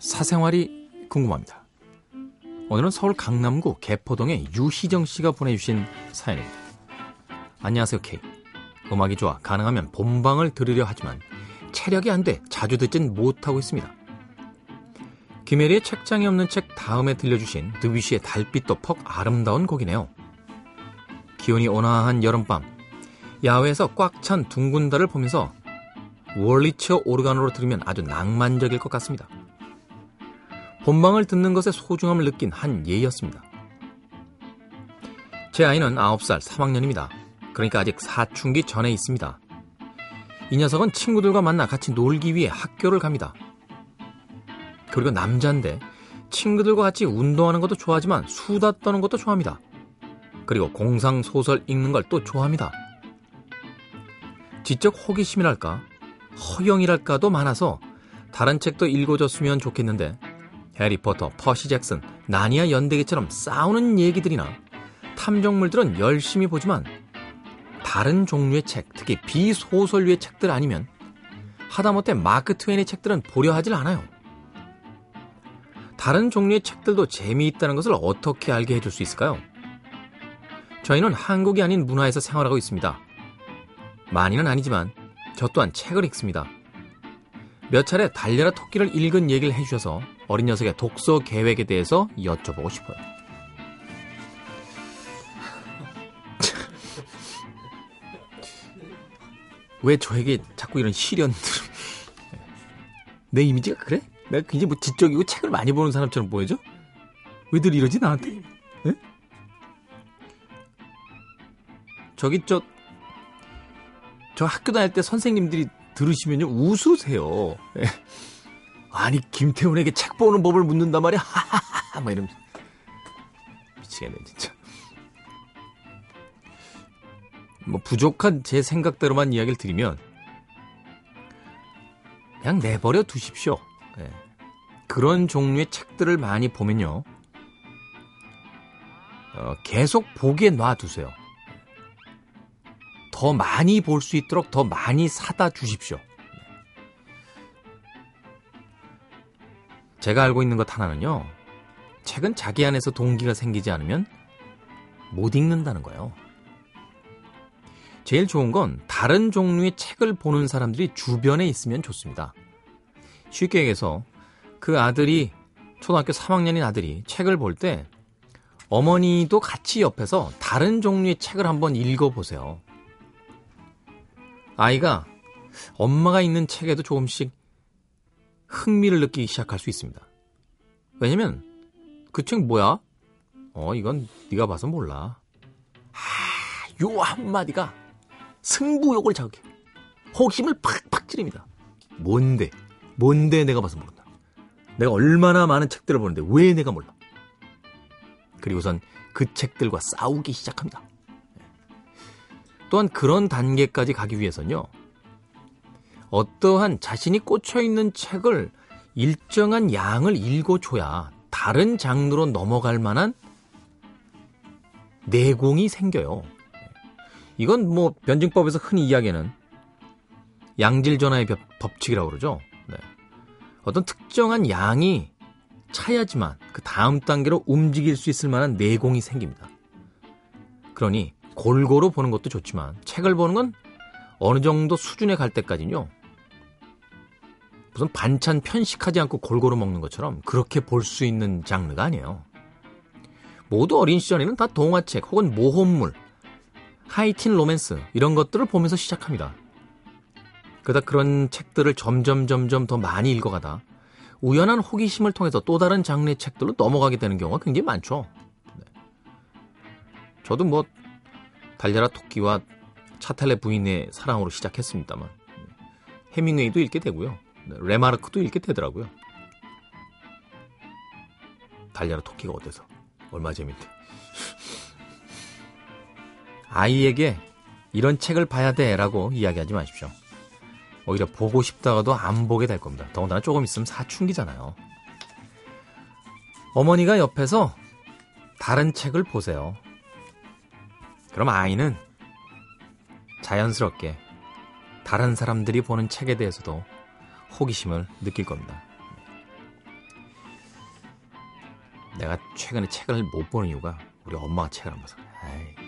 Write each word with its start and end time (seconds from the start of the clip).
사생활이 0.00 1.06
궁금합니다. 1.08 1.62
오늘은 2.68 2.90
서울 2.90 3.14
강남구 3.14 3.76
개포동의 3.80 4.48
유희정 4.56 5.04
씨가 5.04 5.30
보내주신 5.30 5.86
사연입니다. 6.10 6.56
안녕하세요, 7.62 8.00
K. 8.02 8.18
음악이 8.90 9.14
좋아 9.14 9.38
가능하면 9.38 9.92
본방을 9.92 10.50
들으려 10.50 10.84
하지만 10.84 11.20
체력이 11.70 12.10
안 12.10 12.24
돼 12.24 12.40
자주 12.50 12.76
듣진 12.76 13.14
못하고 13.14 13.60
있습니다. 13.60 13.88
김혜리의 15.44 15.82
책장에 15.82 16.26
없는 16.26 16.48
책 16.48 16.74
다음에 16.74 17.14
들려주신 17.14 17.72
드뷔시의 17.80 18.22
달빛도 18.24 18.76
퍽 18.82 18.98
아름다운 19.04 19.68
곡이네요. 19.68 20.08
기온이 21.38 21.68
온화한 21.68 22.24
여름밤 22.24 22.64
야외에서 23.44 23.94
꽉 23.94 24.22
찬 24.22 24.48
둥근 24.48 24.90
달을 24.90 25.06
보면서 25.06 25.52
월리처 26.36 27.02
오르간으로 27.04 27.52
들으면 27.52 27.80
아주 27.86 28.02
낭만적일 28.02 28.78
것 28.78 28.88
같습니다. 28.90 29.28
본방을 30.86 31.24
듣는 31.24 31.52
것의 31.52 31.72
소중함을 31.72 32.24
느낀 32.24 32.52
한 32.52 32.86
예였습니다. 32.86 33.42
제 35.50 35.64
아이는 35.64 35.96
9살 35.96 36.40
3학년입니다. 36.40 37.08
그러니까 37.54 37.80
아직 37.80 38.00
사춘기 38.00 38.62
전에 38.62 38.92
있습니다. 38.92 39.40
이 40.52 40.56
녀석은 40.56 40.92
친구들과 40.92 41.42
만나 41.42 41.66
같이 41.66 41.90
놀기 41.90 42.36
위해 42.36 42.48
학교를 42.48 43.00
갑니다. 43.00 43.34
그리고 44.92 45.10
남자인데 45.10 45.80
친구들과 46.30 46.82
같이 46.82 47.04
운동하는 47.04 47.60
것도 47.60 47.74
좋아하지만 47.74 48.24
수다 48.28 48.78
떠는 48.78 49.00
것도 49.00 49.16
좋아합니다. 49.16 49.58
그리고 50.46 50.70
공상 50.70 51.20
소설 51.24 51.64
읽는 51.66 51.90
걸 51.90 52.04
또 52.08 52.22
좋아합니다. 52.22 52.70
지적 54.62 54.94
호기심이랄까 55.08 55.80
허영이랄까도 56.38 57.28
많아서 57.28 57.80
다른 58.30 58.60
책도 58.60 58.86
읽어줬으면 58.86 59.58
좋겠는데 59.58 60.16
해리포터, 60.78 61.30
퍼시 61.36 61.68
잭슨, 61.68 62.02
나니아 62.26 62.70
연대기처럼 62.70 63.30
싸우는 63.30 63.98
얘기들이나 63.98 64.46
탐정물들은 65.16 65.98
열심히 65.98 66.46
보지만 66.46 66.84
다른 67.82 68.26
종류의 68.26 68.62
책, 68.64 68.88
특히 68.94 69.16
비소설류의 69.22 70.18
책들 70.18 70.50
아니면 70.50 70.86
하다못해 71.70 72.14
마크 72.14 72.56
트웨인의 72.56 72.84
책들은 72.84 73.22
보려 73.22 73.54
하질 73.54 73.74
않아요. 73.74 74.02
다른 75.96 76.30
종류의 76.30 76.60
책들도 76.60 77.06
재미있다는 77.06 77.74
것을 77.74 77.92
어떻게 77.94 78.52
알게 78.52 78.74
해줄 78.74 78.92
수 78.92 79.02
있을까요? 79.02 79.38
저희는 80.82 81.12
한국이 81.14 81.62
아닌 81.62 81.86
문화에서 81.86 82.20
생활하고 82.20 82.56
있습니다. 82.58 82.98
많이는 84.12 84.46
아니지만 84.46 84.92
저 85.34 85.48
또한 85.48 85.72
책을 85.72 86.04
읽습니다. 86.06 86.46
몇 87.70 87.84
차례 87.84 88.08
달려라 88.08 88.52
토끼를 88.52 88.94
읽은 88.94 89.30
얘기를 89.30 89.52
해주셔서 89.54 90.00
어린 90.28 90.46
녀석의 90.46 90.76
독서 90.76 91.18
계획에 91.18 91.64
대해서 91.64 92.08
여쭤보고 92.16 92.70
싶어요. 92.70 92.96
왜 99.82 99.96
저에게 99.96 100.38
자꾸 100.54 100.78
이런 100.78 100.92
시련들? 100.92 101.36
내 103.30 103.42
이미지가 103.42 103.78
그래? 103.78 104.00
내가 104.30 104.46
굉장히 104.48 104.66
뭐 104.66 104.76
지적이고 104.80 105.24
책을 105.24 105.50
많이 105.50 105.72
보는 105.72 105.90
사람처럼 105.92 106.30
보여져? 106.30 106.56
왜들 107.52 107.74
이러지 107.74 107.98
나한테? 107.98 108.40
네? 108.84 108.94
저기 112.16 112.40
저, 112.46 112.62
저 114.36 114.44
학교 114.44 114.70
다닐 114.72 114.92
때 114.92 115.02
선생님들이 115.02 115.66
들으시면요 115.96 116.46
웃으세요. 116.46 117.56
예. 117.78 117.84
아니 118.92 119.20
김태훈에게 119.30 119.90
책 119.90 120.16
보는 120.16 120.42
법을 120.42 120.62
묻는단 120.62 121.02
말이야. 121.02 121.20
하하하 121.20 122.00
막 122.00 122.12
이러면서 122.12 122.36
미치겠네 123.80 124.16
진짜. 124.24 124.52
뭐 127.66 127.80
부족한 127.82 128.44
제 128.44 128.62
생각대로만 128.62 129.32
이야기를 129.32 129.56
드리면 129.56 129.98
그냥 132.40 132.60
내버려 132.60 133.02
두십시오. 133.02 133.58
예. 133.98 134.10
그런 134.86 135.26
종류의 135.26 135.66
책들을 135.70 136.16
많이 136.16 136.48
보면요. 136.48 137.02
어, 139.34 139.54
계속 139.64 140.06
보기에 140.14 140.50
놔두세요. 140.50 141.10
더 143.16 143.32
많이 143.32 143.80
볼 143.80 144.02
수 144.02 144.18
있도록 144.18 144.50
더 144.50 144.62
많이 144.62 145.08
사다 145.08 145.48
주십시오. 145.48 145.98
제가 150.00 150.22
알고 150.22 150.42
있는 150.42 150.58
것 150.58 150.70
하나는요. 150.70 151.24
책은 152.04 152.34
자기 152.34 152.66
안에서 152.66 152.90
동기가 152.90 153.32
생기지 153.32 153.70
않으면 153.70 154.04
못 155.12 155.34
읽는다는 155.34 155.82
거예요. 155.82 156.12
제일 158.04 158.26
좋은 158.26 158.52
건 158.52 158.82
다른 158.86 159.32
종류의 159.32 159.76
책을 159.76 160.12
보는 160.12 160.46
사람들이 160.46 160.90
주변에 160.94 161.46
있으면 161.46 161.82
좋습니다. 161.82 162.34
쉽게 163.30 163.60
얘기해서 163.60 164.04
그 164.60 164.78
아들이 164.78 165.32
초등학교 165.80 166.12
3학년인 166.12 166.62
아들이 166.62 167.02
책을 167.06 167.38
볼 167.38 167.54
때 167.54 167.86
어머니도 168.68 169.40
같이 169.40 169.80
옆에서 169.80 170.30
다른 170.38 170.82
종류의 170.82 171.16
책을 171.16 171.46
한번 171.46 171.76
읽어보세요. 171.76 172.60
아이가 174.56 175.04
엄마가 175.76 176.20
읽는 176.20 176.46
책에도 176.46 176.82
조금씩 176.82 177.30
흥미를 178.46 179.00
느끼기 179.00 179.26
시작할 179.26 179.58
수 179.58 179.70
있습니다. 179.70 180.00
왜냐면 181.00 181.44
그 182.12 182.22
책 182.22 182.46
뭐야? 182.46 182.78
어 183.54 183.74
이건 183.74 184.08
네가 184.30 184.46
봐서 184.46 184.66
몰라. 184.66 185.18
아, 185.92 186.82
요 186.82 187.00
한마디가 187.00 187.74
승부욕을 188.42 189.12
자극해. 189.14 189.42
호기심을 190.18 190.60
팍팍 190.62 191.08
찌릅니다. 191.08 191.46
뭔데? 191.98 192.50
뭔데 192.96 193.44
내가 193.44 193.60
봐서 193.60 193.78
모른다. 193.78 194.04
내가 194.78 194.92
얼마나 194.92 195.46
많은 195.46 195.68
책들을 195.68 196.00
보는데 196.00 196.22
왜 196.26 196.54
내가 196.54 196.70
몰라? 196.72 196.94
그리고선 198.40 198.80
그 199.12 199.32
책들과 199.34 199.78
싸우기 199.80 200.32
시작합니다. 200.32 200.82
또한 202.70 202.88
그런 202.88 203.28
단계까지 203.28 203.92
가기 203.92 204.18
위해서는요. 204.18 204.64
어떠한 206.10 206.80
자신이 206.80 207.18
꽂혀 207.20 207.60
있는 207.60 207.92
책을 207.92 208.50
일정한 208.94 209.72
양을 209.72 210.16
읽어줘야 210.16 211.10
다른 211.30 211.78
장르로 211.78 212.26
넘어갈 212.26 212.78
만한 212.78 213.12
내공이 215.04 215.68
생겨요. 215.68 216.22
이건 217.38 217.68
뭐 217.68 217.94
변증법에서 218.06 218.58
흔히 218.58 218.86
이야기하는 218.86 219.30
양질전화의 220.58 221.26
법칙이라고 221.58 222.08
그러죠. 222.08 222.40
네. 222.68 222.76
어떤 223.62 223.84
특정한 223.84 224.48
양이 224.48 225.10
차야지만 225.72 226.38
그 226.52 226.62
다음 226.62 227.00
단계로 227.00 227.44
움직일 227.46 227.96
수 227.96 228.08
있을 228.08 228.30
만한 228.30 228.54
내공이 228.54 229.00
생깁니다. 229.00 229.48
그러니 230.72 231.12
골고루 231.36 231.90
보는 231.90 232.10
것도 232.10 232.28
좋지만 232.28 232.74
책을 232.84 233.14
보는 233.14 233.34
건 233.34 233.52
어느 234.18 234.40
정도 234.40 234.76
수준에 234.76 235.14
갈 235.14 235.30
때까지는요. 235.30 235.88
무슨 237.72 237.88
반찬 237.92 238.40
편식하지 238.40 238.98
않고 239.00 239.18
골고루 239.18 239.54
먹는 239.56 239.80
것처럼 239.82 240.22
그렇게 240.24 240.60
볼 240.60 240.82
수 240.82 241.04
있는 241.04 241.44
장르가 241.44 241.84
아니에요. 241.84 242.22
모두 243.48 243.78
어린 243.78 244.00
시절에는 244.00 244.34
다 244.34 244.46
동화책 244.46 245.12
혹은 245.12 245.34
모험물, 245.34 245.92
하이틴 246.88 247.36
로맨스 247.36 247.78
이런 247.92 248.14
것들을 248.14 248.46
보면서 248.46 248.76
시작합니다. 248.76 249.34
그러다 250.62 250.80
그런 250.80 251.30
책들을 251.30 251.74
점점 251.74 252.26
점점 252.26 252.66
더 252.66 252.76
많이 252.76 253.12
읽어가다 253.12 253.60
우연한 254.20 254.58
호기심을 254.58 255.12
통해서 255.12 255.38
또 255.40 255.58
다른 255.58 255.82
장르의 255.82 256.16
책들로 256.16 256.54
넘어가게 256.56 256.96
되는 256.96 257.18
경우가 257.18 257.44
굉장히 257.44 257.66
많죠. 257.66 258.06
네. 258.54 258.64
저도 260.24 260.44
뭐 260.44 260.64
달려라 261.58 261.88
토끼와 261.88 262.40
차텔레 262.98 263.36
부인의 263.36 263.90
사랑으로 263.92 264.30
시작했습니다만 264.30 265.08
해밍웨이도 266.12 266.60
읽게 266.60 266.78
되고요. 266.78 267.18
네, 267.46 267.56
레마르크도 267.60 268.22
읽게 268.22 268.40
되더라고요. 268.40 268.88
달려라 271.72 272.00
토끼가 272.02 272.32
어때서? 272.32 272.64
얼마 273.10 273.32
재밌대. 273.32 273.68
아이에게 276.48 277.18
이런 277.72 277.98
책을 277.98 278.24
봐야 278.24 278.52
돼라고 278.52 279.10
이야기하지 279.12 279.52
마십시오. 279.52 279.90
오히려 280.86 281.04
보고 281.04 281.42
싶다가도 281.42 281.92
안 281.94 282.28
보게 282.28 282.46
될 282.46 282.58
겁니다. 282.58 282.86
더군다나 282.92 283.20
조금 283.20 283.44
있으면 283.44 283.66
사춘기잖아요. 283.66 284.54
어머니가 286.54 286.98
옆에서 286.98 287.54
다른 288.38 288.72
책을 288.72 289.02
보세요. 289.04 289.54
그럼 291.16 291.30
아이는 291.30 291.74
자연스럽게 293.22 293.96
다른 294.84 295.14
사람들이 295.14 295.62
보는 295.62 295.88
책에 295.88 296.18
대해서도 296.18 296.62
호기심을 297.40 297.86
느낄 298.02 298.26
겁니다. 298.26 298.62
내가 301.98 302.18
최근에 302.36 302.68
책을 302.68 303.02
못 303.04 303.30
보는 303.30 303.48
이유가 303.48 303.78
우리 304.04 304.14
엄마가 304.14 304.50
책을 304.50 304.74
안 304.74 304.80
봐서. 304.82 304.98
에이. 305.24 305.65